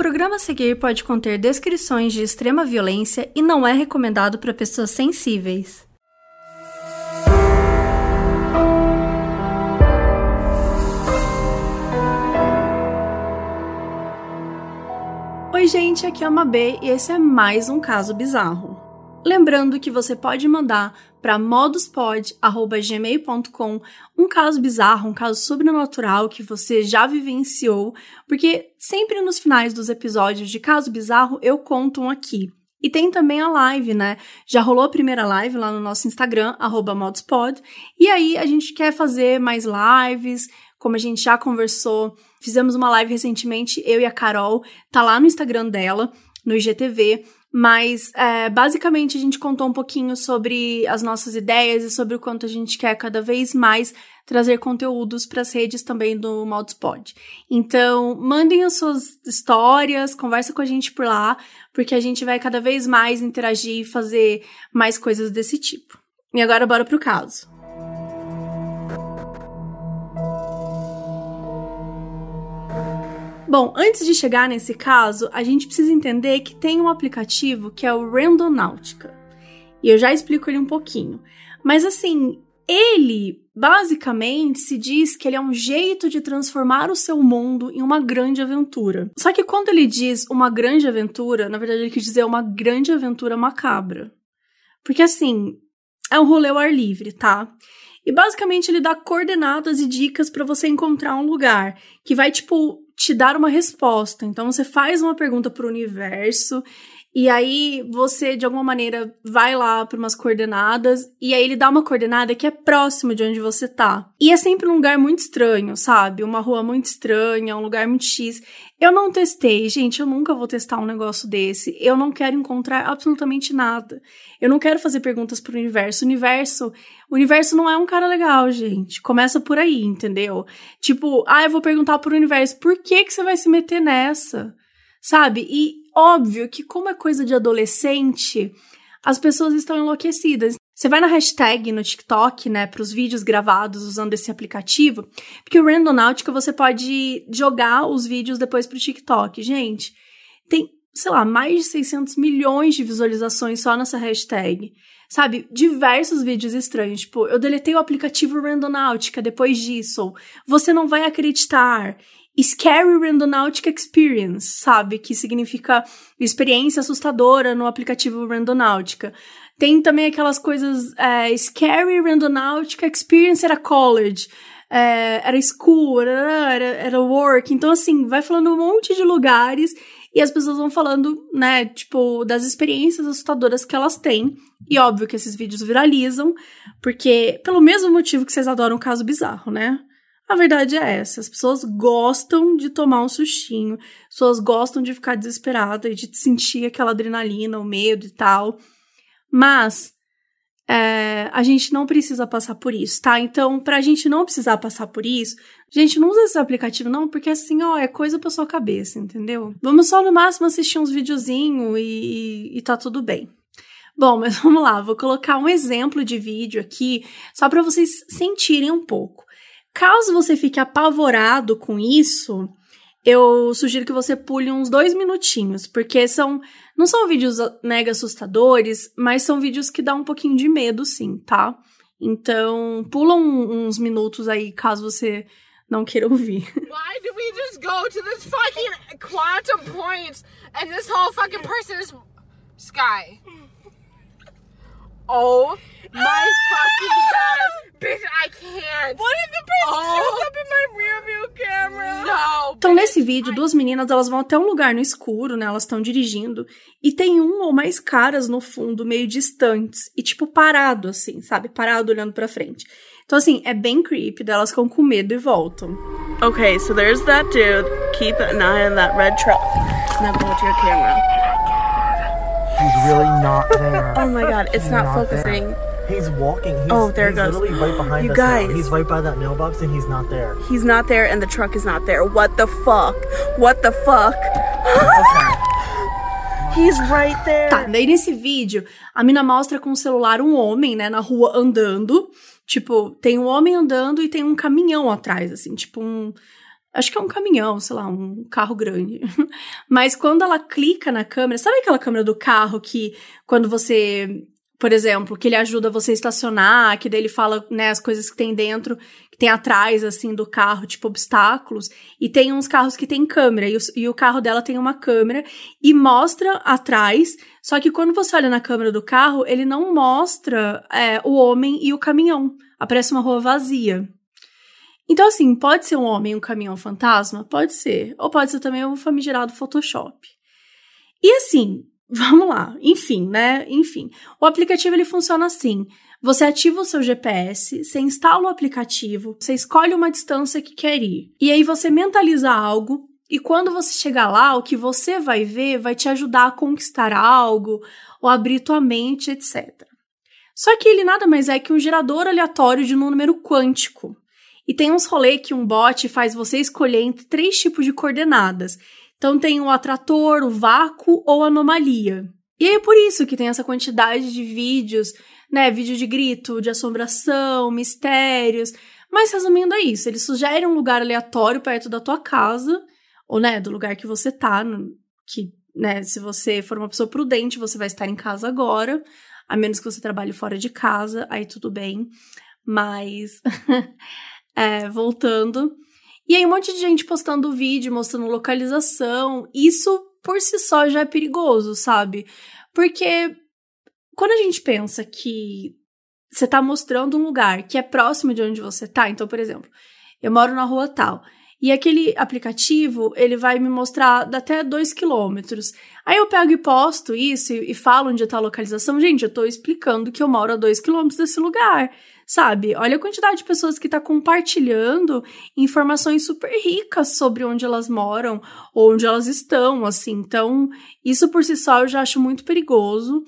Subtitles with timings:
[0.00, 4.92] programa a seguir pode conter descrições de extrema violência e não é recomendado para pessoas
[4.92, 5.86] sensíveis.
[15.52, 18.80] Oi, gente, aqui é a Mabê e esse é mais um caso bizarro.
[19.22, 23.82] Lembrando que você pode mandar para moduspod@gmail.com
[24.16, 27.94] um caso bizarro, um caso sobrenatural que você já vivenciou,
[28.26, 32.48] porque sempre nos finais dos episódios de caso bizarro eu conto um aqui.
[32.82, 34.16] E tem também a live, né?
[34.46, 36.56] Já rolou a primeira live lá no nosso Instagram,
[36.96, 37.60] moduspod,
[37.98, 40.48] e aí a gente quer fazer mais lives,
[40.78, 45.20] como a gente já conversou, fizemos uma live recentemente, eu e a Carol, tá lá
[45.20, 46.10] no Instagram dela,
[46.42, 51.90] no IGTV, mas é, basicamente a gente contou um pouquinho sobre as nossas ideias e
[51.90, 53.92] sobre o quanto a gente quer cada vez mais
[54.24, 57.14] trazer conteúdos para as redes também do Modspod.
[57.50, 61.36] Então, mandem as suas histórias, conversa com a gente por lá,
[61.72, 65.98] porque a gente vai cada vez mais interagir e fazer mais coisas desse tipo.
[66.32, 67.59] E agora bora pro caso.
[73.50, 77.84] Bom, antes de chegar nesse caso, a gente precisa entender que tem um aplicativo que
[77.84, 79.12] é o Randonautica.
[79.82, 81.20] E eu já explico ele um pouquinho.
[81.60, 87.20] Mas assim, ele basicamente se diz que ele é um jeito de transformar o seu
[87.20, 89.10] mundo em uma grande aventura.
[89.18, 92.92] Só que quando ele diz uma grande aventura, na verdade ele quer dizer uma grande
[92.92, 94.14] aventura macabra.
[94.84, 95.58] Porque assim,
[96.08, 97.52] é um rolê ao ar livre, tá?
[98.06, 102.78] E basicamente ele dá coordenadas e dicas para você encontrar um lugar que vai tipo
[103.00, 104.26] te dar uma resposta.
[104.26, 106.62] Então você faz uma pergunta para o universo
[107.12, 111.68] e aí você de alguma maneira vai lá para umas coordenadas e aí ele dá
[111.68, 114.08] uma coordenada que é próximo de onde você tá.
[114.20, 116.22] E é sempre um lugar muito estranho, sabe?
[116.22, 118.40] Uma rua muito estranha, um lugar muito X.
[118.80, 121.76] Eu não testei, gente, eu nunca vou testar um negócio desse.
[121.80, 124.00] Eu não quero encontrar absolutamente nada.
[124.40, 126.04] Eu não quero fazer perguntas pro universo.
[126.04, 126.72] O universo,
[127.10, 129.02] o universo não é um cara legal, gente.
[129.02, 130.46] Começa por aí, entendeu?
[130.80, 134.54] Tipo, ah, eu vou perguntar pro universo, por que que você vai se meter nessa?
[135.00, 135.44] Sabe?
[135.50, 138.52] E óbvio que como é coisa de adolescente,
[139.04, 140.56] as pessoas estão enlouquecidas.
[140.74, 145.06] Você vai na hashtag no TikTok, né, para os vídeos gravados usando esse aplicativo,
[145.44, 149.42] porque o Randonautica você pode jogar os vídeos depois pro TikTok.
[149.42, 149.92] Gente,
[150.48, 154.72] tem, sei lá, mais de 600 milhões de visualizações só nessa hashtag.
[155.12, 160.14] Sabe, diversos vídeos estranhos, tipo, eu deletei o aplicativo Randonautica depois disso.
[160.46, 161.98] Você não vai acreditar.
[162.42, 164.98] Scary Randonautica Experience, sabe?
[164.98, 165.84] Que significa
[166.18, 169.12] experiência assustadora no aplicativo Randonautica.
[169.58, 174.28] Tem também aquelas coisas é, Scary Randonautica Experience at a College.
[174.70, 177.52] É, era school, era, era, era work.
[177.52, 179.72] Então, assim, vai falando um monte de lugares
[180.14, 184.36] e as pessoas vão falando, né, tipo, das experiências assustadoras que elas têm.
[184.68, 186.34] E óbvio que esses vídeos viralizam,
[186.80, 189.80] porque, pelo mesmo motivo que vocês adoram o caso bizarro, né?
[190.30, 193.74] A verdade é essa: as pessoas gostam de tomar um sustinho,
[194.08, 198.56] as pessoas gostam de ficar desesperada e de sentir aquela adrenalina, o medo e tal.
[199.28, 199.92] Mas
[200.68, 203.18] é, a gente não precisa passar por isso, tá?
[203.18, 207.08] Então, pra gente não precisar passar por isso, a gente não usa esse aplicativo, não,
[207.08, 209.52] porque assim, ó, é coisa pra sua cabeça, entendeu?
[209.60, 213.28] Vamos só no máximo assistir uns videozinhos e, e tá tudo bem.
[213.98, 217.04] Bom, mas vamos lá, vou colocar um exemplo de vídeo aqui,
[217.34, 219.24] só para vocês sentirem um pouco.
[219.72, 222.48] Caso você fique apavorado com isso,
[223.04, 226.40] eu sugiro que você pule uns dois minutinhos, porque são
[226.76, 231.18] não são vídeos mega assustadores, mas são vídeos que dão um pouquinho de medo, sim,
[231.18, 231.56] tá?
[232.00, 235.26] Então, pula um, uns minutos aí, caso você
[235.68, 236.42] não queira ouvir.
[236.56, 240.22] Why do we just go to this fucking quantum point
[240.54, 241.94] and this whole fucking person is
[242.56, 243.20] Sky?
[245.12, 245.58] Oh
[245.92, 247.50] my fucking god!
[247.80, 248.96] Bitch, I can't.
[248.96, 249.96] What if the person oh.
[249.96, 252.04] shows up in my rear view camera?
[252.04, 252.54] No.
[252.56, 255.46] Então, nesse vídeo, duas meninas, elas vão até um lugar no escuro, né?
[255.46, 256.46] Elas estão dirigindo.
[256.80, 259.90] E tem um ou mais caras no fundo, meio distantes.
[259.96, 261.48] E, tipo, parado, assim, sabe?
[261.48, 262.64] Parado, olhando pra frente.
[263.04, 264.22] Então, assim, é bem creepy.
[264.30, 265.76] Elas ficam com medo e voltam.
[266.22, 267.68] Okay, so there's that dude.
[267.98, 269.42] Keep an eye on that red truck.
[270.00, 271.19] Now go to your camera.
[272.60, 273.94] He's really not there.
[273.98, 275.50] oh my god, it's not, not, focusing.
[275.50, 275.70] There.
[275.88, 276.54] He's walking.
[276.62, 277.34] He's, oh, there he's goes.
[277.34, 278.48] literally right behind you us guys.
[278.48, 278.54] Now.
[278.54, 280.36] He's right by that mailbox and he's not there.
[280.48, 282.04] He's not there and the truck is not there.
[282.04, 282.96] What the fuck?
[283.38, 284.14] What the fuck?
[286.54, 287.48] He's right there.
[287.48, 291.32] Tá, daí nesse vídeo, a mina mostra com o celular um homem, né, na rua
[291.36, 292.10] andando.
[292.44, 296.12] Tipo, tem um homem andando e tem um caminhão atrás, assim, tipo um
[296.72, 299.00] Acho que é um caminhão, sei lá, um carro grande.
[299.68, 302.96] Mas quando ela clica na câmera, sabe aquela câmera do carro que
[303.26, 304.24] quando você,
[304.56, 308.08] por exemplo, que ele ajuda você a estacionar, que daí ele fala, né, as coisas
[308.08, 308.76] que tem dentro,
[309.10, 311.68] que tem atrás, assim, do carro, tipo obstáculos,
[312.00, 314.74] e tem uns carros que tem câmera, e o, e o carro dela tem uma
[314.74, 315.24] câmera
[315.60, 320.64] e mostra atrás, só que quando você olha na câmera do carro, ele não mostra
[320.72, 322.36] é, o homem e o caminhão.
[322.60, 323.88] Aparece uma rua vazia.
[324.90, 327.22] Então, assim, pode ser um homem um caminhão fantasma?
[327.22, 327.94] Pode ser.
[327.96, 329.96] Ou pode ser também o famigerado Photoshop.
[331.00, 332.56] E assim, vamos lá.
[332.60, 333.46] Enfim, né?
[333.48, 333.88] Enfim.
[334.20, 335.64] O aplicativo ele funciona assim.
[336.02, 340.82] Você ativa o seu GPS, você instala o aplicativo, você escolhe uma distância que quer
[340.82, 341.14] ir.
[341.20, 345.58] E aí você mentaliza algo, e quando você chegar lá, o que você vai ver
[345.58, 347.60] vai te ajudar a conquistar algo,
[348.00, 349.52] ou abrir tua mente, etc.
[350.34, 353.94] Só que ele nada mais é que um gerador aleatório de um número quântico.
[354.50, 358.58] E tem uns rolê que um bot faz você escolher entre três tipos de coordenadas.
[358.96, 362.12] Então tem o atrator, o vácuo ou anomalia.
[362.36, 364.92] E é por isso que tem essa quantidade de vídeos,
[365.30, 365.52] né?
[365.52, 368.52] Vídeo de grito, de assombração, mistérios.
[368.90, 372.60] Mas resumindo é isso, ele sugere um lugar aleatório perto da tua casa,
[373.06, 374.44] ou né, do lugar que você tá,
[375.06, 378.82] que, né, se você for uma pessoa prudente, você vai estar em casa agora,
[379.28, 381.88] a menos que você trabalhe fora de casa, aí tudo bem.
[382.44, 383.22] Mas
[384.34, 385.54] é, voltando.
[386.08, 389.28] E aí, um monte de gente postando vídeo, mostrando localização.
[389.34, 392.06] Isso por si só já é perigoso, sabe?
[392.54, 393.14] Porque
[393.94, 395.54] quando a gente pensa que
[396.10, 399.48] você tá mostrando um lugar que é próximo de onde você tá, então, por exemplo,
[400.02, 401.02] eu moro na rua tal.
[401.40, 405.52] E aquele aplicativo, ele vai me mostrar até 2 quilômetros.
[405.86, 408.78] Aí eu pego e posto isso e, e falo onde está a localização.
[408.78, 411.70] Gente, eu tô explicando que eu moro a 2 quilômetros desse lugar
[412.10, 412.56] sabe?
[412.56, 415.00] Olha a quantidade de pessoas que está compartilhando
[415.36, 418.20] informações super ricas sobre onde elas moram
[418.52, 419.92] ou onde elas estão, assim.
[419.92, 420.48] Então,
[420.84, 423.04] isso por si só eu já acho muito perigoso.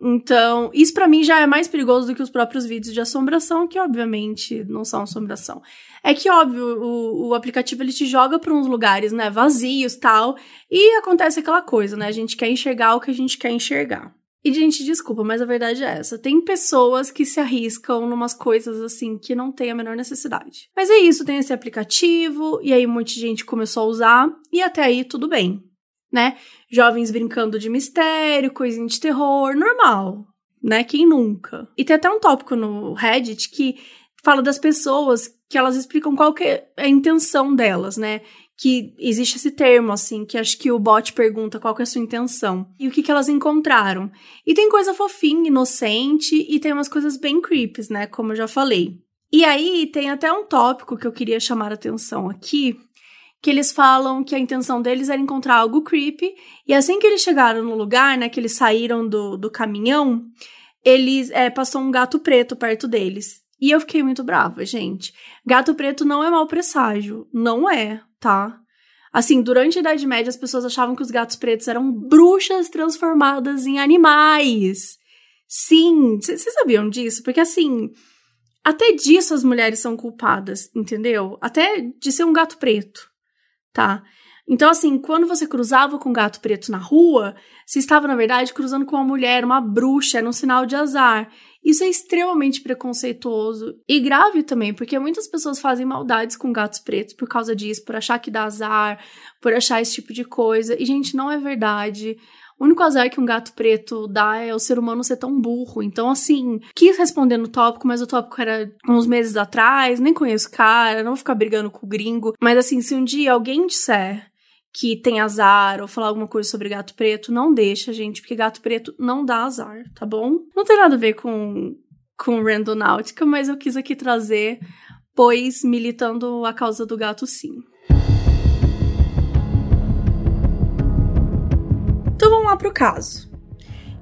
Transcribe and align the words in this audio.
Então, 0.00 0.70
isso 0.72 0.94
para 0.94 1.06
mim 1.06 1.22
já 1.22 1.38
é 1.38 1.46
mais 1.46 1.68
perigoso 1.68 2.06
do 2.06 2.14
que 2.14 2.22
os 2.22 2.30
próprios 2.30 2.64
vídeos 2.64 2.94
de 2.94 3.00
assombração, 3.00 3.68
que 3.68 3.78
obviamente 3.78 4.64
não 4.64 4.86
são 4.86 5.02
assombração. 5.02 5.60
É 6.02 6.14
que, 6.14 6.30
óbvio, 6.30 6.82
o, 6.82 7.28
o 7.28 7.34
aplicativo 7.34 7.82
ele 7.82 7.92
te 7.92 8.06
joga 8.06 8.38
para 8.38 8.54
uns 8.54 8.66
lugares, 8.66 9.12
né, 9.12 9.28
vazios 9.28 9.96
tal, 9.96 10.34
e 10.70 10.96
acontece 10.96 11.40
aquela 11.40 11.60
coisa, 11.60 11.94
né? 11.94 12.06
A 12.06 12.12
gente 12.12 12.34
quer 12.38 12.48
enxergar 12.48 12.94
o 12.94 13.00
que 13.00 13.10
a 13.10 13.14
gente 13.14 13.36
quer 13.36 13.50
enxergar. 13.50 14.15
E, 14.46 14.54
gente, 14.54 14.84
desculpa, 14.84 15.24
mas 15.24 15.42
a 15.42 15.44
verdade 15.44 15.82
é 15.82 15.98
essa. 15.98 16.16
Tem 16.16 16.40
pessoas 16.40 17.10
que 17.10 17.26
se 17.26 17.40
arriscam 17.40 18.06
numas 18.06 18.32
coisas 18.32 18.80
assim 18.80 19.18
que 19.18 19.34
não 19.34 19.50
tem 19.50 19.72
a 19.72 19.74
menor 19.74 19.96
necessidade. 19.96 20.70
Mas 20.76 20.88
é 20.88 20.98
isso, 20.98 21.24
tem 21.24 21.38
esse 21.38 21.52
aplicativo, 21.52 22.60
e 22.62 22.72
aí 22.72 22.86
um 22.86 22.92
monte 22.92 23.16
de 23.16 23.22
gente 23.22 23.44
começou 23.44 23.82
a 23.82 23.86
usar, 23.86 24.32
e 24.52 24.62
até 24.62 24.84
aí 24.84 25.02
tudo 25.02 25.26
bem, 25.26 25.64
né? 26.12 26.36
Jovens 26.70 27.10
brincando 27.10 27.58
de 27.58 27.68
mistério, 27.68 28.52
coisinha 28.52 28.86
de 28.86 29.00
terror, 29.00 29.56
normal, 29.56 30.24
né? 30.62 30.84
Quem 30.84 31.04
nunca? 31.04 31.66
E 31.76 31.84
tem 31.84 31.96
até 31.96 32.08
um 32.08 32.20
tópico 32.20 32.54
no 32.54 32.92
Reddit 32.92 33.50
que 33.50 33.74
fala 34.22 34.40
das 34.40 34.60
pessoas 34.60 35.28
que 35.48 35.58
elas 35.58 35.74
explicam 35.74 36.14
qual 36.14 36.32
que 36.32 36.44
é 36.44 36.68
a 36.76 36.86
intenção 36.86 37.52
delas, 37.52 37.96
né? 37.96 38.20
Que 38.56 38.94
existe 38.98 39.36
esse 39.36 39.50
termo, 39.50 39.92
assim, 39.92 40.24
que 40.24 40.38
acho 40.38 40.56
que 40.56 40.72
o 40.72 40.78
bot 40.78 41.12
pergunta 41.12 41.60
qual 41.60 41.74
que 41.74 41.82
é 41.82 41.84
a 41.84 41.86
sua 41.86 42.00
intenção 42.00 42.66
e 42.78 42.88
o 42.88 42.90
que, 42.90 43.02
que 43.02 43.10
elas 43.10 43.28
encontraram. 43.28 44.10
E 44.46 44.54
tem 44.54 44.70
coisa 44.70 44.94
fofinha, 44.94 45.48
inocente, 45.48 46.34
e 46.48 46.58
tem 46.58 46.72
umas 46.72 46.88
coisas 46.88 47.18
bem 47.18 47.40
creeps, 47.40 47.90
né? 47.90 48.06
Como 48.06 48.32
eu 48.32 48.36
já 48.36 48.48
falei. 48.48 48.98
E 49.30 49.44
aí 49.44 49.86
tem 49.86 50.08
até 50.08 50.32
um 50.32 50.46
tópico 50.46 50.96
que 50.96 51.06
eu 51.06 51.12
queria 51.12 51.38
chamar 51.38 51.70
a 51.70 51.74
atenção 51.74 52.30
aqui, 52.30 52.80
que 53.42 53.50
eles 53.50 53.72
falam 53.72 54.24
que 54.24 54.34
a 54.34 54.38
intenção 54.38 54.80
deles 54.80 55.10
era 55.10 55.20
encontrar 55.20 55.56
algo 55.56 55.82
creepy, 55.82 56.34
e 56.66 56.72
assim 56.72 56.98
que 56.98 57.06
eles 57.06 57.20
chegaram 57.20 57.62
no 57.62 57.76
lugar, 57.76 58.16
né, 58.16 58.30
que 58.30 58.40
eles 58.40 58.52
saíram 58.52 59.06
do, 59.06 59.36
do 59.36 59.50
caminhão, 59.50 60.24
eles 60.82 61.30
é, 61.30 61.50
passou 61.50 61.82
um 61.82 61.90
gato 61.90 62.18
preto 62.20 62.56
perto 62.56 62.88
deles. 62.88 63.44
E 63.60 63.70
eu 63.70 63.80
fiquei 63.80 64.02
muito 64.02 64.22
brava, 64.22 64.64
gente. 64.64 65.12
Gato 65.44 65.74
preto 65.74 66.04
não 66.04 66.22
é 66.22 66.30
mau 66.30 66.46
presságio. 66.46 67.26
Não 67.32 67.68
é 67.68 68.02
tá? 68.20 68.58
Assim, 69.12 69.40
durante 69.40 69.78
a 69.78 69.80
Idade 69.80 70.06
Média, 70.06 70.28
as 70.28 70.36
pessoas 70.36 70.64
achavam 70.64 70.94
que 70.94 71.02
os 71.02 71.10
gatos 71.10 71.36
pretos 71.36 71.68
eram 71.68 71.90
bruxas 71.90 72.68
transformadas 72.68 73.66
em 73.66 73.78
animais. 73.78 74.98
Sim, 75.48 76.18
vocês 76.20 76.42
sabiam 76.52 76.88
disso? 76.90 77.22
Porque, 77.22 77.40
assim, 77.40 77.90
até 78.64 78.92
disso 78.92 79.32
as 79.32 79.44
mulheres 79.44 79.78
são 79.78 79.96
culpadas, 79.96 80.68
entendeu? 80.74 81.38
Até 81.40 81.80
de 81.98 82.12
ser 82.12 82.24
um 82.24 82.32
gato 82.32 82.58
preto, 82.58 83.08
tá? 83.72 84.02
Então, 84.48 84.68
assim, 84.70 84.98
quando 84.98 85.26
você 85.26 85.46
cruzava 85.46 85.98
com 85.98 86.10
um 86.10 86.12
gato 86.12 86.40
preto 86.40 86.70
na 86.70 86.78
rua, 86.78 87.34
você 87.64 87.78
estava, 87.78 88.06
na 88.06 88.14
verdade, 88.14 88.52
cruzando 88.52 88.86
com 88.86 88.96
uma 88.96 89.04
mulher, 89.04 89.44
uma 89.44 89.60
bruxa, 89.60 90.18
era 90.18 90.28
um 90.28 90.32
sinal 90.32 90.66
de 90.66 90.76
azar. 90.76 91.28
Isso 91.66 91.82
é 91.82 91.88
extremamente 91.88 92.60
preconceituoso 92.60 93.74
e 93.88 93.98
grave 93.98 94.44
também, 94.44 94.72
porque 94.72 94.96
muitas 95.00 95.26
pessoas 95.26 95.58
fazem 95.58 95.84
maldades 95.84 96.36
com 96.36 96.52
gatos 96.52 96.78
pretos 96.78 97.12
por 97.12 97.28
causa 97.28 97.56
disso, 97.56 97.84
por 97.84 97.96
achar 97.96 98.20
que 98.20 98.30
dá 98.30 98.44
azar, 98.44 99.04
por 99.42 99.52
achar 99.52 99.82
esse 99.82 99.94
tipo 99.94 100.12
de 100.12 100.22
coisa. 100.22 100.80
E, 100.80 100.86
gente, 100.86 101.16
não 101.16 101.28
é 101.28 101.36
verdade. 101.38 102.16
O 102.56 102.66
único 102.66 102.84
azar 102.84 103.10
que 103.10 103.20
um 103.20 103.24
gato 103.24 103.52
preto 103.52 104.06
dá 104.06 104.36
é 104.36 104.54
o 104.54 104.60
ser 104.60 104.78
humano 104.78 105.02
ser 105.02 105.16
tão 105.16 105.40
burro. 105.40 105.82
Então, 105.82 106.08
assim, 106.08 106.60
quis 106.72 106.96
responder 106.96 107.36
no 107.36 107.48
tópico, 107.48 107.88
mas 107.88 108.00
o 108.00 108.06
tópico 108.06 108.40
era 108.40 108.72
uns 108.88 109.04
meses 109.04 109.36
atrás, 109.36 109.98
nem 109.98 110.14
conheço 110.14 110.46
o 110.46 110.52
cara, 110.52 111.02
não 111.02 111.10
vou 111.10 111.16
ficar 111.16 111.34
brigando 111.34 111.68
com 111.68 111.84
o 111.84 111.88
gringo. 111.88 112.32
Mas, 112.40 112.56
assim, 112.56 112.80
se 112.80 112.94
um 112.94 113.02
dia 113.02 113.32
alguém 113.32 113.66
disser 113.66 114.30
que 114.78 114.94
tem 114.94 115.20
azar 115.20 115.80
ou 115.80 115.88
falar 115.88 116.08
alguma 116.08 116.28
coisa 116.28 116.50
sobre 116.50 116.68
gato 116.68 116.94
preto, 116.94 117.32
não 117.32 117.54
deixa, 117.54 117.94
gente, 117.94 118.20
porque 118.20 118.34
gato 118.34 118.60
preto 118.60 118.94
não 118.98 119.24
dá 119.24 119.44
azar, 119.44 119.82
tá 119.94 120.04
bom? 120.04 120.40
Não 120.54 120.64
tem 120.64 120.76
nada 120.76 120.96
a 120.96 120.98
ver 120.98 121.14
com, 121.14 121.74
com 122.14 122.42
randonáutica, 122.42 123.24
mas 123.24 123.48
eu 123.48 123.56
quis 123.56 123.74
aqui 123.74 123.96
trazer, 123.96 124.58
pois 125.14 125.64
militando 125.64 126.44
a 126.44 126.52
causa 126.52 126.84
do 126.84 126.94
gato 126.94 127.26
sim. 127.26 127.54
Então 132.14 132.28
vamos 132.28 132.44
lá 132.44 132.56
pro 132.58 132.70
caso. 132.70 133.30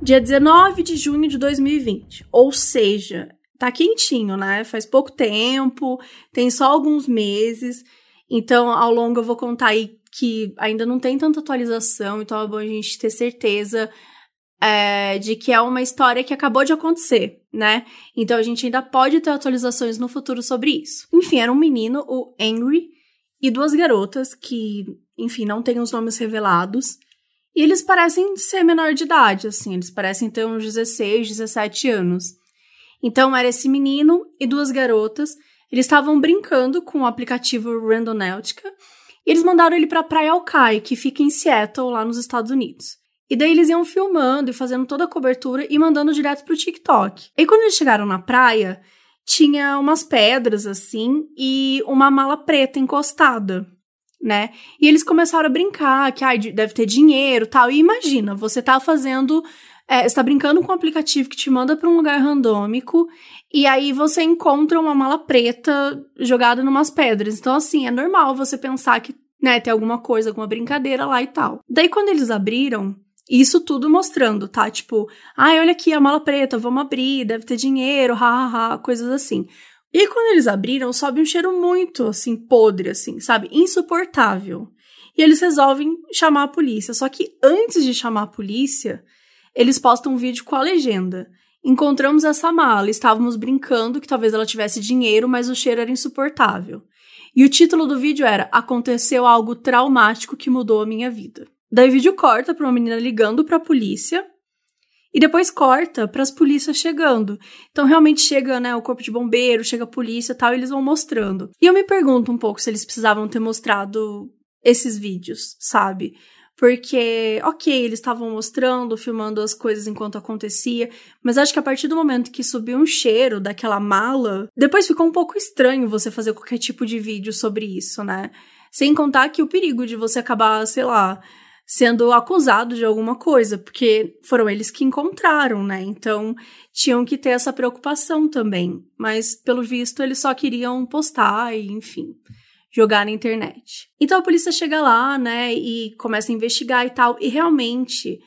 Dia 0.03 0.21
19 0.21 0.83
de 0.83 0.97
junho 0.97 1.29
de 1.29 1.39
2020, 1.39 2.27
ou 2.33 2.51
seja, 2.51 3.29
tá 3.61 3.71
quentinho, 3.71 4.37
né? 4.37 4.65
Faz 4.65 4.85
pouco 4.85 5.13
tempo, 5.13 6.01
tem 6.33 6.51
só 6.51 6.65
alguns 6.65 7.07
meses. 7.07 7.85
Então, 8.29 8.71
ao 8.71 8.93
longo 8.93 9.21
eu 9.21 9.25
vou 9.25 9.37
contar 9.37 9.69
aí 9.69 9.99
que 10.17 10.55
ainda 10.59 10.87
não 10.87 11.01
tem 11.01 11.19
tanta 11.19 11.41
atualização, 11.41 12.23
então 12.23 12.41
é 12.41 12.47
bom 12.47 12.59
a 12.59 12.67
gente 12.67 12.99
ter 12.99 13.11
certeza 13.11 13.91
é, 14.61 15.19
de 15.19 15.35
que 15.35 15.53
é 15.53 15.61
uma 15.61 15.83
história 15.83 16.23
que 16.23 16.33
acabou 16.33 16.65
de 16.65 16.73
acontecer, 16.73 17.43
né? 17.53 17.85
Então 18.17 18.37
a 18.37 18.43
gente 18.43 18.65
ainda 18.65 18.81
pode 18.81 19.21
ter 19.21 19.31
atualizações 19.31 19.99
no 19.99 20.07
futuro 20.07 20.41
sobre 20.41 20.83
isso. 20.83 21.09
Enfim, 21.13 21.41
era 21.41 21.51
um 21.51 21.57
menino, 21.57 22.05
o 22.07 22.33
Henry, 22.39 22.91
e 23.43 23.51
duas 23.51 23.75
garotas 23.75 24.35
que, 24.35 24.87
enfim, 25.19 25.45
não 25.45 25.63
têm 25.63 25.81
os 25.81 25.91
nomes 25.91 26.17
revelados. 26.17 26.97
E 27.55 27.63
eles 27.63 27.83
parecem 27.83 28.37
ser 28.37 28.63
menor 28.63 28.95
de 28.95 29.05
idade, 29.05 29.49
assim, 29.49 29.75
eles 29.75 29.91
parecem 29.91 30.31
ter 30.31 30.47
uns 30.47 30.63
16, 30.63 31.29
17 31.29 31.91
anos. 31.91 32.25
Então 33.03 33.37
era 33.37 33.49
esse 33.49 33.69
menino 33.69 34.25
e 34.41 34.47
duas 34.47 34.71
garotas. 34.71 35.35
Eles 35.73 35.87
estavam 35.87 36.21
brincando 36.21 36.81
com 36.83 37.01
o 37.01 37.07
aplicativo 37.07 37.87
Randonautica 37.87 38.73
E 39.27 39.31
eles 39.31 39.43
mandaram 39.43 39.77
ele 39.77 39.87
pra 39.87 40.03
Praia 40.03 40.33
Alcai, 40.33 40.81
que 40.81 40.97
fica 40.97 41.23
em 41.23 41.31
Seattle, 41.31 41.91
lá 41.91 42.05
nos 42.05 42.19
Estados 42.19 42.51
Unidos. 42.51 42.99
E 43.29 43.37
daí 43.37 43.53
eles 43.53 43.69
iam 43.69 43.85
filmando 43.85 44.51
e 44.51 44.55
fazendo 44.55 44.87
toda 44.87 45.05
a 45.05 45.09
cobertura 45.09 45.67
e 45.69 45.79
mandando 45.79 46.13
direto 46.13 46.45
pro 46.45 46.57
TikTok. 46.57 47.31
E 47.37 47.47
quando 47.47 47.63
eles 47.63 47.75
chegaram 47.75 48.05
na 48.05 48.19
praia, 48.19 48.81
tinha 49.25 49.79
umas 49.79 50.03
pedras 50.03 50.67
assim 50.67 51.25
e 51.37 51.83
uma 51.87 52.11
mala 52.11 52.37
preta 52.37 52.79
encostada, 52.79 53.67
né? 54.21 54.51
E 54.81 54.87
eles 54.87 55.03
começaram 55.03 55.47
a 55.47 55.53
brincar 55.53 56.13
que 56.13 56.25
ah, 56.25 56.37
deve 56.37 56.75
ter 56.75 56.87
dinheiro 56.87 57.47
tal. 57.47 57.71
E 57.71 57.79
imagina, 57.79 58.35
você 58.35 58.61
tá 58.63 58.79
fazendo. 58.79 59.43
É, 59.87 60.09
você 60.09 60.15
tá 60.15 60.23
brincando 60.23 60.63
com 60.63 60.73
um 60.73 60.75
aplicativo 60.75 61.29
que 61.29 61.37
te 61.37 61.51
manda 61.51 61.77
para 61.77 61.89
um 61.89 61.97
lugar 61.97 62.19
randômico 62.19 63.07
e 63.55 63.69
aí 63.69 63.93
você 63.93 64.21
encontra 64.21 64.81
uma 64.81 64.97
mala 64.97 65.17
preta 65.17 66.05
jogada 66.19 66.65
numas 66.65 66.91
pedras. 66.91 67.39
Então, 67.39 67.55
assim, 67.55 67.87
é 67.87 67.91
normal 67.93 68.35
você 68.35 68.59
pensar 68.59 68.99
que, 69.01 69.15
né, 69.41 69.61
tem 69.61 69.73
alguma 69.73 69.99
coisa, 69.99 70.31
alguma 70.31 70.49
brincadeira 70.49 71.07
lá 71.07 71.23
e 71.23 71.29
tal. 71.29 71.61
Daí, 71.71 71.89
quando 71.89 72.09
eles 72.09 72.33
abriram, 72.33 72.97
isso 73.31 73.61
tudo 73.61 73.89
mostrando, 73.89 74.49
tá? 74.49 74.69
Tipo, 74.69 75.09
ai, 75.37 75.61
olha 75.61 75.71
aqui 75.71 75.93
a 75.93 76.01
mala 76.01 76.19
preta, 76.19 76.59
vamos 76.59 76.83
abrir, 76.83 77.25
deve 77.25 77.45
ter 77.45 77.55
dinheiro, 77.55 78.15
hahaha, 78.15 78.77
coisas 78.79 79.09
assim. 79.09 79.47
E 79.93 80.09
quando 80.09 80.33
eles 80.33 80.49
abriram, 80.49 80.93
sobe 80.93 81.21
um 81.21 81.25
cheiro 81.25 81.57
muito, 81.57 82.09
assim, 82.09 82.37
podre, 82.37 82.91
assim, 82.91 83.21
sabe? 83.21 83.49
Insuportável. 83.53 84.67
E 85.17 85.23
eles 85.23 85.41
resolvem 85.41 85.97
chamar 86.13 86.43
a 86.43 86.49
polícia. 86.49 86.93
Só 86.93 87.09
que 87.09 87.37
antes 87.41 87.85
de 87.85 87.95
chamar 87.95 88.23
a 88.23 88.27
polícia, 88.27 89.05
eles 89.55 89.79
postam 89.79 90.15
um 90.15 90.17
vídeo 90.17 90.43
com 90.43 90.57
a 90.57 90.61
legenda. 90.61 91.31
Encontramos 91.65 92.25
essa 92.25 92.53
mala, 92.53 92.91
estávamos 92.91 93.37
brincando 93.37 93.99
que 93.99 94.07
talvez 94.07 94.35
ela 94.35 94.45
tivesse 94.45 94.81
dinheiro, 94.81 95.27
mas 95.27 95.49
o 95.49 95.55
cheiro 95.55 95.81
era 95.81 95.91
insuportável. 95.91 96.83
E 97.35 97.43
o 97.43 97.49
título 97.49 97.87
do 97.87 97.99
vídeo 97.99 98.27
era 98.27 98.49
Aconteceu 98.53 99.27
algo 99.27 99.57
traumático 99.57 100.37
que 100.37 100.51
mudou 100.51 100.83
a 100.83 100.87
minha 100.87 101.11
vida. 101.11 101.49
Daí 101.73 101.89
o 101.89 101.93
vídeo 101.93 102.15
corta 102.15 102.55
para 102.55 102.67
uma 102.67 102.73
menina 102.73 102.97
ligando 102.97 103.45
para 103.45 103.57
a 103.57 103.61
polícia 103.61 104.25
e 105.13 105.19
depois 105.19 105.51
corta 105.51 106.07
para 106.07 106.23
as 106.23 106.31
polícias 106.31 106.77
chegando. 106.77 107.39
Então 107.71 107.87
realmente 107.87 108.21
chega, 108.21 108.61
né, 108.61 108.77
o 108.77 108.83
corpo 108.83 109.03
de 109.03 109.11
bombeiro, 109.11 109.65
chega 109.65 109.85
a 109.85 109.87
polícia, 109.87 110.35
tal, 110.35 110.53
e 110.53 110.57
eles 110.57 110.71
vão 110.71 110.83
mostrando. 110.83 111.51
E 111.63 111.67
eu 111.67 111.73
me 111.73 111.83
pergunto 111.83 112.31
um 112.31 112.37
pouco 112.39 112.61
se 112.61 112.69
eles 112.69 112.85
precisavam 112.85 113.27
ter 113.27 113.41
mostrado 113.41 114.31
esses 114.63 114.99
vídeos, 114.99 115.57
sabe? 115.59 116.15
Porque, 116.57 117.41
ok, 117.45 117.73
eles 117.73 117.99
estavam 117.99 118.31
mostrando, 118.31 118.97
filmando 118.97 119.41
as 119.41 119.53
coisas 119.53 119.89
enquanto 119.89 120.17
acontecia, 120.17 120.89
mas 121.23 121.37
acho 121.37 121.53
que 121.53 121.59
a 121.59 121.63
partir 121.63 121.89
do 121.89 121.97
momento 121.97 122.31
que 122.31 122.45
subiu 122.45 122.79
um 122.79 122.87
cheiro 122.87 123.41
daquela 123.41 123.81
mala, 123.81 124.49
depois 124.57 124.87
ficou 124.87 125.07
um 125.07 125.13
pouco 125.13 125.37
estranho 125.37 125.89
você 125.89 126.11
fazer 126.11 126.33
qualquer 126.33 126.59
tipo 126.59 126.87
de 126.87 126.99
vídeo 126.99 127.33
sobre 127.33 127.67
isso, 127.67 128.05
né? 128.05 128.31
Sem 128.71 128.95
contar 128.95 129.29
que 129.31 129.43
o 129.43 129.49
perigo 129.49 129.85
de 129.85 129.97
você 129.97 130.21
acabar, 130.21 130.65
sei 130.67 130.85
lá, 130.85 131.21
sendo 131.67 132.13
acusado 132.13 132.75
de 132.77 132.85
alguma 132.85 133.17
coisa, 133.17 133.57
porque 133.57 134.19
foram 134.23 134.49
eles 134.49 134.71
que 134.71 134.85
encontraram, 134.85 135.65
né? 135.65 135.83
Então 135.83 136.35
tinham 136.73 137.05
que 137.05 137.17
ter 137.17 137.31
essa 137.31 137.53
preocupação 137.53 138.29
também. 138.29 138.85
Mas, 138.99 139.35
pelo 139.35 139.63
visto, 139.63 140.03
eles 140.03 140.19
só 140.19 140.35
queriam 140.35 140.85
postar 140.87 141.57
e, 141.57 141.69
enfim, 141.69 142.15
jogar 142.75 143.05
na 143.05 143.13
internet. 143.13 143.89
Então 144.01 144.19
a 144.19 144.23
polícia 144.23 144.51
chega 144.51 144.83
lá, 144.83 145.17
né, 145.17 145.55
e 145.55 145.95
começa 145.97 146.33
a 146.33 146.35
investigar 146.35 146.85
e 146.85 146.91
tal, 146.91 147.17
e 147.21 147.29
realmente. 147.29 148.19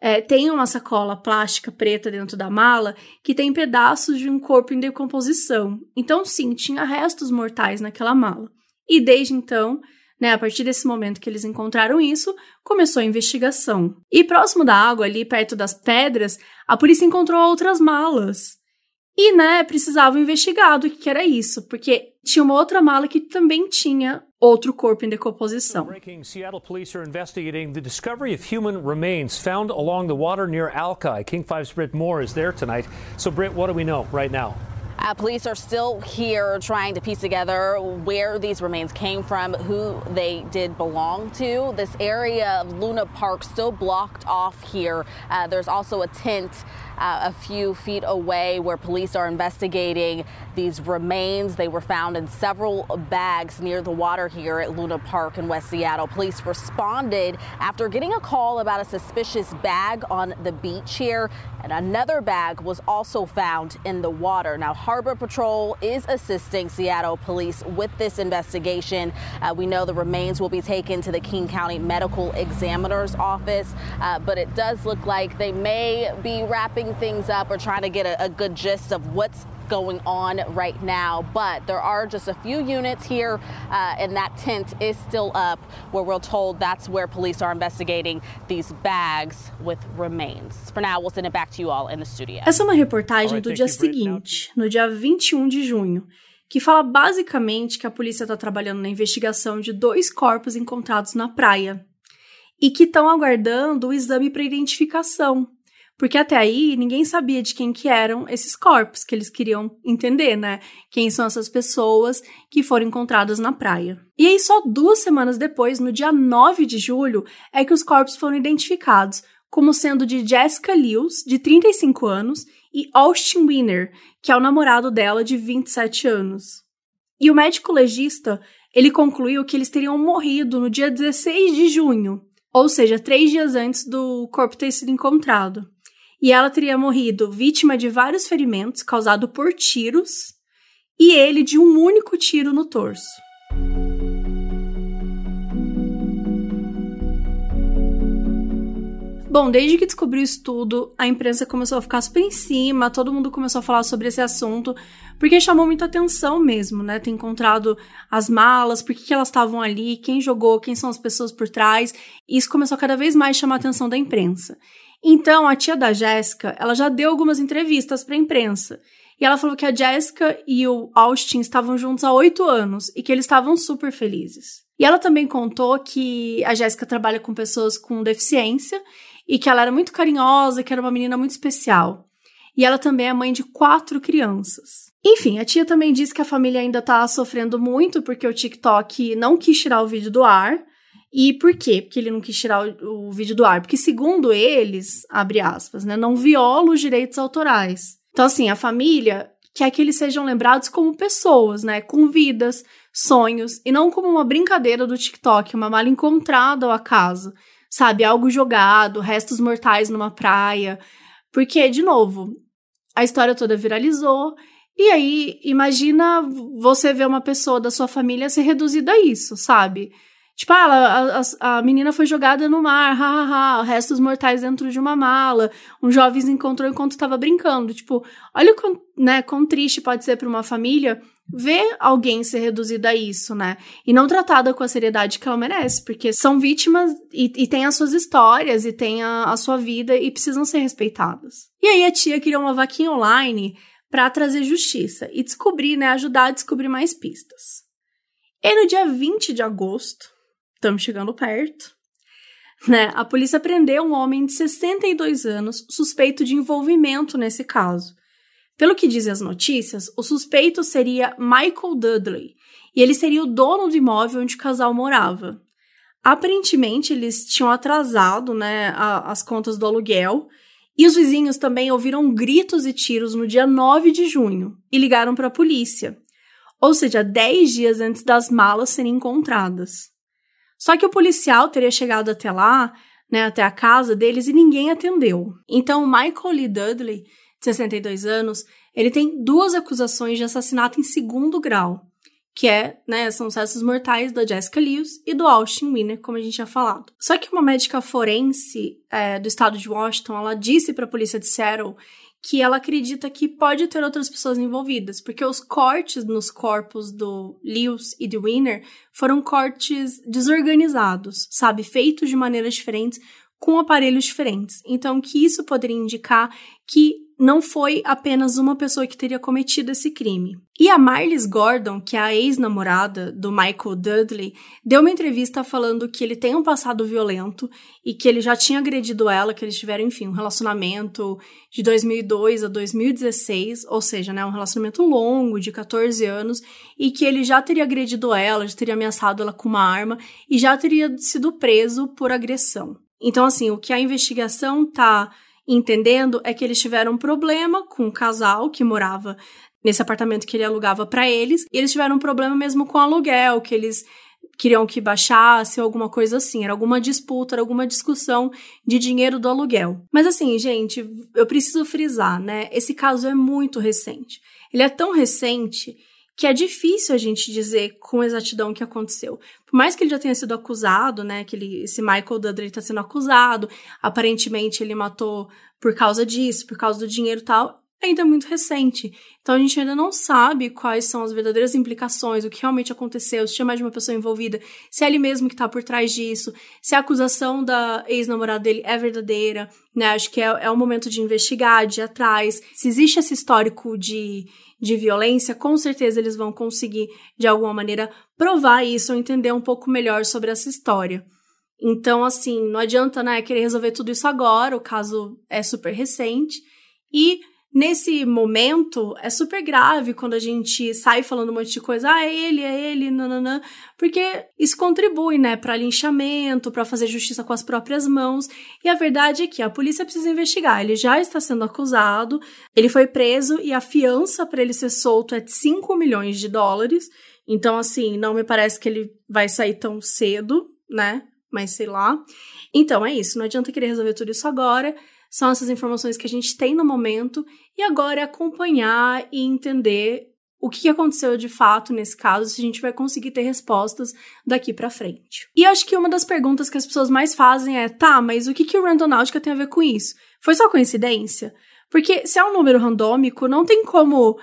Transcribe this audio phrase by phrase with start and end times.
[0.00, 4.74] É, tem uma sacola plástica preta dentro da mala que tem pedaços de um corpo
[4.74, 5.78] em decomposição.
[5.96, 8.50] Então, sim, tinha restos mortais naquela mala.
[8.86, 9.80] E desde então,
[10.20, 13.96] né, a partir desse momento que eles encontraram isso, começou a investigação.
[14.12, 18.58] E próximo da água, ali perto das pedras, a polícia encontrou outras malas.
[19.16, 23.68] E, né, precisava investigar do que era isso, porque tinha uma outra mala que também
[23.68, 25.84] tinha outro corpo em decomposição.
[25.84, 30.70] Breaking, Seattle police are investigating the discovery of human remains found along the water near
[30.70, 31.24] Alki.
[31.24, 32.86] King 5's Britt Moore is there tonight.
[33.16, 34.54] So, Britt, what do we know right now?
[35.04, 40.00] Uh, police are still here trying to piece together where these remains came from, who
[40.14, 41.74] they did belong to.
[41.76, 45.04] This area of Luna Park still blocked off here.
[45.28, 46.64] Uh, there's also a tent
[46.98, 50.24] uh, a few feet away where police are investigating
[50.54, 51.56] these remains.
[51.56, 55.70] They were found in several bags near the water here at Luna Park in West
[55.70, 56.06] Seattle.
[56.06, 61.30] Police responded after getting a call about a suspicious bag on the beach here,
[61.62, 64.58] and another bag was also found in the water.
[64.58, 69.12] Now, Harbor Patrol is assisting Seattle police with this investigation.
[69.40, 73.74] Uh, we know the remains will be taken to the King County Medical Examiner's office,
[74.00, 77.88] uh, but it does look like they may be wrapping things up or trying to
[77.88, 81.24] get a, a good gist of what's going on right now.
[81.32, 85.58] But there are just a few units here, uh, and that tent is still up,
[85.92, 90.70] where we're told that's where police are investigating these bags with remains.
[90.72, 92.42] For now, we'll send it back to you all in the studio.
[92.44, 96.06] Essa é uma reportagem do dia seguinte, no dia 21 de junho,
[96.48, 101.28] que fala basicamente que a polícia está trabalhando na investigação de dois corpos encontrados na
[101.28, 101.84] praia
[102.60, 105.48] e que estão aguardando o exame para identificação.
[105.96, 110.36] Porque até aí ninguém sabia de quem que eram esses corpos, que eles queriam entender,
[110.36, 110.58] né?
[110.90, 112.20] Quem são essas pessoas
[112.50, 114.00] que foram encontradas na praia.
[114.18, 118.16] E aí, só duas semanas depois, no dia 9 de julho, é que os corpos
[118.16, 124.36] foram identificados como sendo de Jessica Lewis, de 35 anos, e Austin Winner, que é
[124.36, 126.64] o namorado dela, de 27 anos.
[127.20, 128.40] E o médico legista,
[128.74, 132.20] ele concluiu que eles teriam morrido no dia 16 de junho,
[132.52, 135.72] ou seja, três dias antes do corpo ter sido encontrado
[136.24, 140.32] e ela teria morrido vítima de vários ferimentos causados por tiros
[140.98, 143.04] e ele de um único tiro no torso.
[149.30, 153.12] Bom, desde que descobriu isso tudo, a imprensa começou a ficar super em cima, todo
[153.12, 154.74] mundo começou a falar sobre esse assunto,
[155.18, 157.00] porque chamou muita atenção mesmo, né?
[157.00, 157.76] Ter encontrado
[158.10, 161.92] as malas, por que, elas estavam ali, quem jogou, quem são as pessoas por trás.
[162.26, 164.56] Isso começou a cada vez mais chamar a atenção da imprensa.
[165.04, 168.80] Então, a tia da Jéssica, ela já deu algumas entrevistas para a imprensa.
[169.20, 173.02] E ela falou que a Jéssica e o Austin estavam juntos há oito anos e
[173.02, 174.64] que eles estavam super felizes.
[174.78, 178.82] E ela também contou que a Jéssica trabalha com pessoas com deficiência
[179.28, 182.08] e que ela era muito carinhosa, que era uma menina muito especial.
[182.56, 184.92] E ela também é mãe de quatro crianças.
[185.04, 189.14] Enfim, a tia também disse que a família ainda tá sofrendo muito porque o TikTok
[189.16, 190.64] não quis tirar o vídeo do ar.
[191.14, 191.80] E por quê?
[191.80, 193.60] Porque ele não quis tirar o, o vídeo do ar?
[193.60, 197.98] Porque, segundo eles, abre aspas, né, não viola os direitos autorais.
[198.10, 203.60] Então, assim, a família quer que eles sejam lembrados como pessoas, né, com vidas, sonhos,
[203.64, 207.32] e não como uma brincadeira do TikTok, uma mala encontrada ao acaso,
[207.70, 208.02] sabe?
[208.02, 210.80] Algo jogado, restos mortais numa praia.
[211.32, 212.34] Porque, de novo,
[212.96, 214.34] a história toda viralizou
[214.76, 216.28] e aí, imagina
[216.58, 219.92] você ver uma pessoa da sua família ser reduzida a isso, sabe?
[220.36, 224.96] Tipo, ah, a, a, menina foi jogada no mar, hahaha, restos mortais dentro de uma
[224.96, 225.50] mala.
[225.80, 227.72] Um jovem se encontrou enquanto estava brincando.
[227.72, 231.00] Tipo, olha quão, né, quão triste pode ser para uma família
[231.32, 233.56] ver alguém ser reduzida a isso, né?
[233.86, 237.64] E não tratada com a seriedade que ela merece, porque são vítimas e, e têm
[237.64, 241.48] as suas histórias e têm a, a sua vida e precisam ser respeitadas.
[241.62, 243.56] E aí a tia criou uma vaquinha online
[243.88, 247.62] para trazer justiça e descobrir, né, ajudar a descobrir mais pistas.
[248.42, 250.13] E no dia 20 de agosto,
[250.64, 251.74] estamos chegando perto,
[252.66, 257.94] né, a polícia prendeu um homem de 62 anos suspeito de envolvimento nesse caso.
[258.56, 262.34] Pelo que dizem as notícias, o suspeito seria Michael Dudley,
[262.74, 265.38] e ele seria o dono do imóvel onde o casal morava.
[266.02, 270.28] Aparentemente, eles tinham atrasado né, a, as contas do aluguel
[270.78, 275.14] e os vizinhos também ouviram gritos e tiros no dia 9 de junho e ligaram
[275.14, 275.98] para a polícia,
[276.58, 279.93] ou seja, 10 dias antes das malas serem encontradas.
[280.64, 282.72] Só que o policial teria chegado até lá,
[283.12, 285.34] né, até a casa deles e ninguém atendeu.
[285.46, 291.38] Então, Michael Lee Dudley, de 62 anos, ele tem duas acusações de assassinato em segundo
[291.38, 291.86] grau
[292.34, 296.18] que é, né, são os restos mortais da Jessica Lewis e do Austin Winner, como
[296.18, 296.92] a gente já falado.
[296.98, 301.20] Só que uma médica forense é, do estado de Washington, ela disse para a polícia
[301.20, 301.76] de Seattle
[302.26, 307.38] que ela acredita que pode ter outras pessoas envolvidas, porque os cortes nos corpos do
[307.44, 312.98] Lewis e do Winner foram cortes desorganizados, sabe, feitos de maneiras diferentes,
[313.38, 314.62] com aparelhos diferentes.
[314.64, 316.34] Então, que isso poderia indicar
[316.66, 320.36] que não foi apenas uma pessoa que teria cometido esse crime.
[320.58, 325.88] E a Marlis Gordon, que é a ex-namorada do Michael Dudley, deu uma entrevista falando
[325.88, 327.50] que ele tem um passado violento
[327.84, 331.18] e que ele já tinha agredido ela, que eles tiveram, enfim, um relacionamento
[331.50, 336.40] de 2002 a 2016, ou seja, né, um relacionamento longo, de 14 anos,
[336.78, 339.98] e que ele já teria agredido ela, já teria ameaçado ela com uma arma
[340.30, 342.76] e já teria sido preso por agressão.
[343.02, 345.10] Então, assim, o que a investigação tá
[345.46, 349.16] entendendo é que eles tiveram um problema com um casal que morava
[349.64, 352.80] nesse apartamento que ele alugava para eles, e eles tiveram um problema mesmo com o
[352.80, 353.84] aluguel, que eles
[354.36, 358.30] queriam que baixasse ou alguma coisa assim, era alguma disputa, era alguma discussão
[358.66, 359.80] de dinheiro do aluguel.
[359.92, 362.48] Mas assim, gente, eu preciso frisar, né?
[362.52, 364.20] Esse caso é muito recente.
[364.52, 365.76] Ele é tão recente
[366.16, 369.18] que é difícil a gente dizer com exatidão o que aconteceu.
[369.44, 372.60] Por mais que ele já tenha sido acusado, né, que ele, esse Michael Dudley está
[372.60, 373.48] sendo acusado,
[373.82, 375.28] aparentemente ele matou
[375.60, 378.92] por causa disso, por causa do dinheiro e tal, ainda é muito recente.
[379.20, 383.26] Então a gente ainda não sabe quais são as verdadeiras implicações, o que realmente aconteceu,
[383.26, 385.92] se tinha mais de uma pessoa envolvida, se é ele mesmo que está por trás
[385.92, 389.86] disso, se a acusação da ex-namorada dele é verdadeira, né?
[389.86, 392.40] Acho que é, é o momento de investigar, de ir atrás.
[392.52, 394.26] Se existe esse histórico de
[394.64, 399.40] de violência, com certeza eles vão conseguir, de alguma maneira, provar isso ou entender um
[399.40, 401.04] pouco melhor sobre essa história.
[401.60, 406.40] Então, assim, não adianta, né, querer resolver tudo isso agora, o caso é super recente.
[406.92, 407.20] E
[407.54, 412.04] nesse momento é super grave quando a gente sai falando um monte de coisa, ah,
[412.04, 413.40] é ele, é ele, nananã,
[413.78, 418.26] porque isso contribui, né, para linchamento, para fazer justiça com as próprias mãos.
[418.64, 420.60] E a verdade é que a polícia precisa investigar.
[420.60, 422.20] Ele já está sendo acusado,
[422.56, 426.28] ele foi preso e a fiança para ele ser solto é de 5 milhões de
[426.28, 426.90] dólares.
[427.26, 431.04] Então, assim, não me parece que ele vai sair tão cedo, né?
[431.30, 431.96] Mas sei lá.
[432.52, 434.74] Então é isso, não adianta querer resolver tudo isso agora.
[435.14, 437.24] São essas informações que a gente tem no momento
[437.56, 440.08] e agora é acompanhar e entender
[440.40, 443.92] o que aconteceu de fato nesse caso, se a gente vai conseguir ter respostas
[444.26, 445.28] daqui para frente.
[445.36, 448.34] E acho que uma das perguntas que as pessoas mais fazem é: tá, mas o
[448.34, 449.94] que, que o Randonáutica tem a ver com isso?
[450.20, 451.32] Foi só coincidência?
[451.70, 454.18] Porque se é um número randômico, não tem como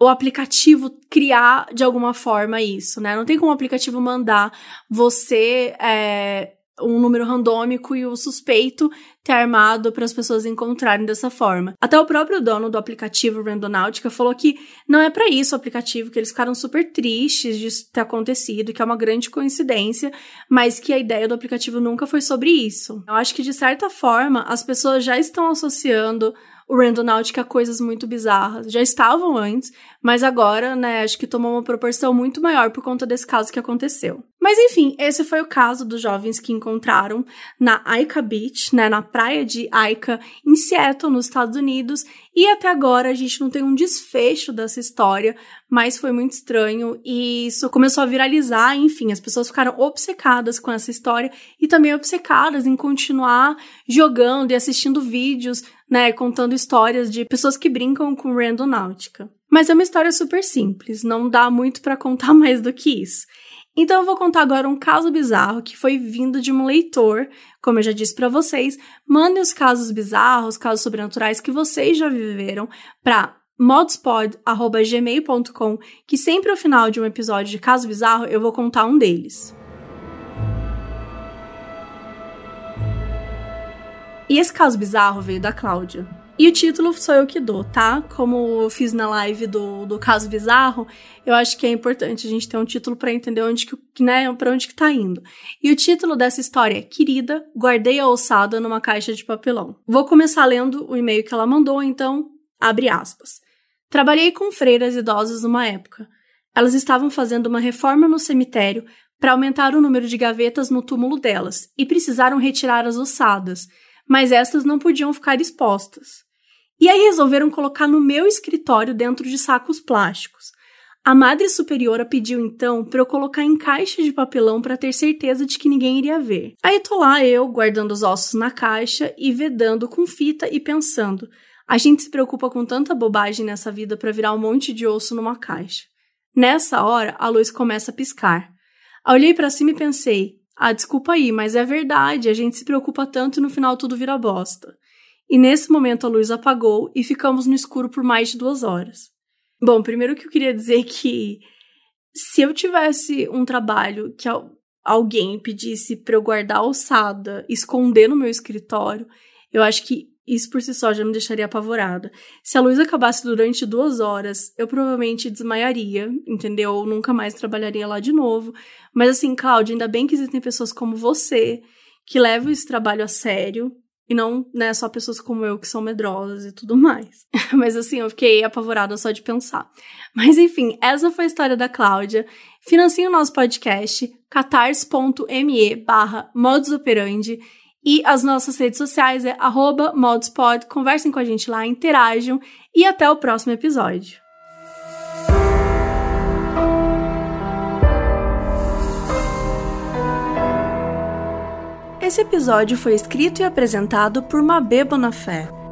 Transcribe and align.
o 0.00 0.08
aplicativo 0.08 0.90
criar 1.08 1.72
de 1.72 1.84
alguma 1.84 2.12
forma 2.12 2.60
isso, 2.60 3.00
né? 3.00 3.14
Não 3.14 3.24
tem 3.24 3.38
como 3.38 3.52
o 3.52 3.54
aplicativo 3.54 4.00
mandar 4.00 4.50
você 4.90 5.76
é, 5.78 6.54
um 6.80 6.98
número 6.98 7.24
randômico 7.24 7.94
e 7.94 8.04
o 8.04 8.16
suspeito 8.16 8.90
ter 9.22 9.32
armado 9.32 9.92
para 9.92 10.04
as 10.04 10.12
pessoas 10.12 10.44
encontrarem 10.44 11.06
dessa 11.06 11.30
forma. 11.30 11.74
Até 11.80 11.98
o 11.98 12.04
próprio 12.04 12.40
dono 12.40 12.68
do 12.68 12.76
aplicativo 12.76 13.42
Randonautica 13.42 14.10
falou 14.10 14.34
que 14.34 14.56
não 14.88 15.00
é 15.00 15.08
para 15.08 15.28
isso 15.28 15.54
o 15.54 15.56
aplicativo, 15.56 16.10
que 16.10 16.18
eles 16.18 16.30
ficaram 16.30 16.54
super 16.54 16.92
tristes 16.92 17.58
de 17.58 17.68
ter 17.90 18.00
acontecido, 18.00 18.72
que 18.72 18.82
é 18.82 18.84
uma 18.84 18.96
grande 18.96 19.30
coincidência, 19.30 20.12
mas 20.50 20.78
que 20.78 20.92
a 20.92 20.98
ideia 20.98 21.26
do 21.26 21.34
aplicativo 21.34 21.80
nunca 21.80 22.06
foi 22.06 22.20
sobre 22.20 22.50
isso. 22.50 23.02
Eu 23.08 23.14
acho 23.14 23.34
que 23.34 23.42
de 23.42 23.52
certa 23.52 23.88
forma 23.88 24.42
as 24.42 24.62
pessoas 24.62 25.04
já 25.04 25.18
estão 25.18 25.50
associando 25.50 26.34
o 26.68 26.76
Randonautica 26.76 27.44
coisas 27.44 27.80
muito 27.80 28.06
bizarras. 28.06 28.70
Já 28.72 28.80
estavam 28.80 29.36
antes, 29.36 29.70
mas 30.02 30.22
agora, 30.22 30.74
né, 30.74 31.02
acho 31.02 31.18
que 31.18 31.26
tomou 31.26 31.52
uma 31.52 31.62
proporção 31.62 32.12
muito 32.12 32.40
maior 32.40 32.70
por 32.70 32.82
conta 32.82 33.06
desse 33.06 33.26
caso 33.26 33.52
que 33.52 33.58
aconteceu. 33.58 34.22
Mas 34.40 34.58
enfim, 34.58 34.94
esse 34.98 35.24
foi 35.24 35.40
o 35.40 35.46
caso 35.46 35.86
dos 35.86 36.02
jovens 36.02 36.38
que 36.38 36.52
encontraram 36.52 37.24
na 37.58 37.82
Ica 37.98 38.20
Beach, 38.20 38.76
né, 38.76 38.90
na 38.90 39.00
praia 39.00 39.42
de 39.42 39.70
Ica, 39.90 40.20
em 40.46 40.54
Seattle, 40.54 41.10
nos 41.10 41.26
Estados 41.26 41.56
Unidos, 41.56 42.04
e 42.36 42.46
até 42.48 42.68
agora 42.68 43.08
a 43.08 43.14
gente 43.14 43.40
não 43.40 43.48
tem 43.48 43.62
um 43.62 43.74
desfecho 43.74 44.52
dessa 44.52 44.80
história, 44.80 45.34
mas 45.70 45.96
foi 45.96 46.12
muito 46.12 46.32
estranho 46.32 47.00
e 47.02 47.46
isso 47.46 47.70
começou 47.70 48.02
a 48.02 48.06
viralizar, 48.06 48.76
enfim, 48.76 49.10
as 49.10 49.20
pessoas 49.20 49.48
ficaram 49.48 49.78
obcecadas 49.78 50.58
com 50.58 50.70
essa 50.70 50.90
história 50.90 51.32
e 51.58 51.66
também 51.66 51.94
obcecadas 51.94 52.66
em 52.66 52.76
continuar 52.76 53.56
jogando 53.88 54.50
e 54.50 54.54
assistindo 54.54 55.00
vídeos, 55.00 55.62
né, 55.90 56.12
contando 56.12 56.54
histórias 56.54 57.10
de 57.10 57.24
pessoas 57.24 57.56
que 57.56 57.68
brincam 57.68 58.14
com 58.14 58.34
randonáutica. 58.34 59.28
Mas 59.50 59.70
é 59.70 59.74
uma 59.74 59.82
história 59.82 60.10
super 60.10 60.42
simples, 60.42 61.04
não 61.04 61.28
dá 61.28 61.50
muito 61.50 61.82
para 61.82 61.96
contar 61.96 62.32
mais 62.34 62.60
do 62.60 62.72
que 62.72 63.02
isso. 63.02 63.26
Então 63.76 64.00
eu 64.00 64.06
vou 64.06 64.16
contar 64.16 64.42
agora 64.42 64.68
um 64.68 64.78
caso 64.78 65.10
bizarro 65.10 65.60
que 65.60 65.76
foi 65.76 65.98
vindo 65.98 66.40
de 66.40 66.52
um 66.52 66.64
leitor, 66.64 67.28
como 67.60 67.80
eu 67.80 67.82
já 67.82 67.90
disse 67.92 68.14
para 68.14 68.28
vocês. 68.28 68.78
Mandem 69.06 69.42
os 69.42 69.52
casos 69.52 69.90
bizarros, 69.90 70.56
casos 70.56 70.82
sobrenaturais 70.82 71.40
que 71.40 71.50
vocês 71.50 71.98
já 71.98 72.08
viveram 72.08 72.68
para 73.02 73.36
modspod@gmail.com, 73.58 75.78
que 76.06 76.16
sempre 76.16 76.50
ao 76.50 76.56
final 76.56 76.88
de 76.90 77.00
um 77.00 77.04
episódio 77.04 77.50
de 77.50 77.58
caso 77.58 77.88
bizarro 77.88 78.26
eu 78.26 78.40
vou 78.40 78.52
contar 78.52 78.86
um 78.86 78.96
deles. 78.96 79.52
E 84.28 84.38
esse 84.38 84.52
caso 84.52 84.78
bizarro 84.78 85.20
veio 85.20 85.40
da 85.40 85.52
Cláudia. 85.52 86.06
E 86.36 86.48
o 86.48 86.52
título 86.52 86.92
sou 86.94 87.14
eu 87.14 87.26
que 87.26 87.38
dou, 87.38 87.62
tá? 87.62 88.02
Como 88.16 88.62
eu 88.62 88.68
fiz 88.68 88.92
na 88.92 89.08
live 89.08 89.46
do, 89.46 89.86
do 89.86 90.00
caso 90.00 90.28
bizarro, 90.28 90.84
eu 91.24 91.32
acho 91.32 91.56
que 91.56 91.64
é 91.64 91.70
importante 91.70 92.26
a 92.26 92.30
gente 92.30 92.48
ter 92.48 92.56
um 92.56 92.64
título 92.64 92.96
para 92.96 93.12
entender 93.12 93.40
onde 93.42 93.66
que, 93.66 94.02
né, 94.02 94.32
para 94.32 94.50
onde 94.50 94.66
que 94.66 94.74
tá 94.74 94.90
indo. 94.90 95.22
E 95.62 95.70
o 95.70 95.76
título 95.76 96.16
dessa 96.16 96.40
história 96.40 96.78
é 96.78 96.82
Querida, 96.82 97.44
guardei 97.56 98.00
a 98.00 98.08
ossada 98.08 98.58
numa 98.58 98.80
caixa 98.80 99.12
de 99.12 99.24
papelão. 99.24 99.76
Vou 99.86 100.06
começar 100.06 100.44
lendo 100.44 100.90
o 100.90 100.96
e-mail 100.96 101.22
que 101.22 101.32
ela 101.32 101.46
mandou, 101.46 101.80
então, 101.80 102.30
abre 102.58 102.88
aspas. 102.88 103.40
Trabalhei 103.88 104.32
com 104.32 104.50
freiras 104.50 104.96
idosas 104.96 105.42
numa 105.42 105.68
época. 105.68 106.08
Elas 106.52 106.74
estavam 106.74 107.10
fazendo 107.10 107.46
uma 107.46 107.60
reforma 107.60 108.08
no 108.08 108.18
cemitério 108.18 108.84
para 109.20 109.32
aumentar 109.32 109.74
o 109.74 109.80
número 109.80 110.08
de 110.08 110.16
gavetas 110.16 110.68
no 110.68 110.82
túmulo 110.82 111.16
delas 111.16 111.70
e 111.78 111.86
precisaram 111.86 112.38
retirar 112.38 112.86
as 112.86 112.96
ossadas 112.96 113.68
mas 114.08 114.32
estas 114.32 114.64
não 114.64 114.78
podiam 114.78 115.12
ficar 115.12 115.40
expostas. 115.40 116.24
E 116.80 116.88
aí 116.88 117.02
resolveram 117.04 117.50
colocar 117.50 117.86
no 117.86 118.00
meu 118.00 118.26
escritório 118.26 118.94
dentro 118.94 119.28
de 119.28 119.38
sacos 119.38 119.80
plásticos. 119.80 120.52
A 121.04 121.14
Madre 121.14 121.48
Superiora 121.50 122.04
pediu 122.04 122.44
então 122.44 122.82
para 122.82 123.00
eu 123.00 123.06
colocar 123.06 123.42
em 123.42 123.58
caixa 123.58 124.02
de 124.02 124.10
papelão 124.10 124.62
para 124.62 124.76
ter 124.76 124.92
certeza 124.92 125.44
de 125.44 125.58
que 125.58 125.68
ninguém 125.68 125.98
iria 125.98 126.18
ver. 126.18 126.54
Aí 126.62 126.80
tô 126.80 126.98
lá 126.98 127.24
eu 127.24 127.46
guardando 127.46 127.92
os 127.92 128.02
ossos 128.02 128.32
na 128.32 128.50
caixa 128.50 129.14
e 129.18 129.30
vedando 129.30 129.86
com 129.86 130.06
fita 130.06 130.48
e 130.50 130.58
pensando: 130.58 131.28
a 131.68 131.76
gente 131.76 132.02
se 132.02 132.10
preocupa 132.10 132.48
com 132.48 132.64
tanta 132.64 132.94
bobagem 132.94 133.44
nessa 133.44 133.70
vida 133.70 133.96
para 133.96 134.12
virar 134.12 134.32
um 134.32 134.38
monte 134.38 134.72
de 134.72 134.86
osso 134.86 135.14
numa 135.14 135.36
caixa. 135.36 135.82
Nessa 136.34 136.82
hora, 136.82 137.14
a 137.18 137.28
luz 137.28 137.50
começa 137.50 137.90
a 137.90 137.94
piscar. 137.94 138.50
olhei 139.06 139.34
para 139.34 139.50
cima 139.50 139.72
e 139.72 139.74
pensei: 139.74 140.36
ah, 140.56 140.72
desculpa 140.72 141.12
aí, 141.12 141.32
mas 141.32 141.56
é 141.56 141.64
verdade, 141.64 142.28
a 142.28 142.34
gente 142.34 142.56
se 142.56 142.64
preocupa 142.64 143.06
tanto 143.06 143.38
e 143.38 143.42
no 143.42 143.50
final 143.50 143.76
tudo 143.76 143.96
vira 143.96 144.16
bosta. 144.16 144.76
E 145.28 145.38
nesse 145.38 145.70
momento 145.70 146.06
a 146.06 146.10
luz 146.10 146.30
apagou 146.30 146.92
e 146.94 147.02
ficamos 147.02 147.46
no 147.46 147.54
escuro 147.54 147.88
por 147.88 148.04
mais 148.04 148.30
de 148.30 148.38
duas 148.38 148.62
horas. 148.62 149.10
Bom, 149.60 149.82
primeiro 149.82 150.14
que 150.14 150.26
eu 150.26 150.30
queria 150.30 150.54
dizer 150.54 150.84
que 150.84 151.40
se 152.14 152.42
eu 152.42 152.54
tivesse 152.54 153.28
um 153.30 153.44
trabalho 153.44 154.14
que 154.14 154.28
alguém 154.84 155.40
pedisse 155.40 155.96
para 155.96 156.14
eu 156.14 156.22
guardar 156.22 156.58
a 156.58 156.60
alçada, 156.60 157.44
esconder 157.48 158.08
no 158.08 158.14
meu 158.14 158.28
escritório, 158.28 159.06
eu 159.52 159.62
acho 159.62 159.84
que 159.84 160.13
isso 160.26 160.48
por 160.50 160.62
si 160.62 160.72
só 160.72 160.92
já 160.92 161.04
me 161.04 161.12
deixaria 161.12 161.44
apavorada. 161.44 162.10
Se 162.42 162.56
a 162.56 162.60
luz 162.60 162.78
acabasse 162.78 163.22
durante 163.24 163.66
duas 163.66 164.00
horas, 164.00 164.52
eu 164.56 164.66
provavelmente 164.66 165.30
desmaiaria, 165.30 166.10
entendeu? 166.26 166.74
Ou 166.74 166.86
nunca 166.86 167.12
mais 167.12 167.34
trabalharia 167.34 167.86
lá 167.86 168.00
de 168.00 168.12
novo. 168.12 168.52
Mas 168.94 169.10
assim, 169.10 169.34
Cláudia, 169.34 169.74
ainda 169.74 169.88
bem 169.88 170.06
que 170.06 170.14
existem 170.14 170.40
pessoas 170.40 170.72
como 170.72 170.96
você 170.96 171.62
que 172.06 172.18
levam 172.18 172.50
esse 172.50 172.66
trabalho 172.66 173.04
a 173.04 173.08
sério 173.08 173.72
e 174.08 174.14
não, 174.14 174.46
né, 174.54 174.72
só 174.74 174.88
pessoas 174.88 175.18
como 175.18 175.46
eu 175.46 175.58
que 175.58 175.66
são 175.66 175.80
medrosas 175.80 176.44
e 176.44 176.52
tudo 176.52 176.76
mais. 176.76 177.26
Mas 177.52 177.74
assim, 177.76 178.00
eu 178.00 178.10
fiquei 178.10 178.44
apavorada 178.44 178.96
só 178.96 179.10
de 179.10 179.22
pensar. 179.22 179.70
Mas 180.14 180.36
enfim, 180.36 180.78
essa 180.82 181.10
foi 181.10 181.24
a 181.24 181.26
história 181.26 181.56
da 181.56 181.68
Cláudia. 181.68 182.26
Financie 182.60 183.06
o 183.06 183.10
nosso 183.10 183.32
podcast 183.32 184.10
catarse.me 184.28 185.76
barra 185.76 186.30
modusoperandi 186.34 187.38
e 187.84 188.02
as 188.04 188.22
nossas 188.22 188.56
redes 188.56 188.78
sociais 188.78 189.24
é 189.24 189.36
modspod. 189.94 190.66
Conversem 190.66 191.12
com 191.12 191.18
a 191.18 191.24
gente 191.24 191.50
lá, 191.50 191.66
interajam 191.66 192.40
e 192.74 192.84
até 192.84 193.10
o 193.10 193.16
próximo 193.16 193.52
episódio. 193.52 194.24
Esse 202.00 202.20
episódio 202.20 202.76
foi 202.76 202.94
escrito 202.94 203.40
e 203.40 203.44
apresentado 203.44 204.22
por 204.22 204.42
Mabê 204.42 204.84
Bonafé. 204.84 205.63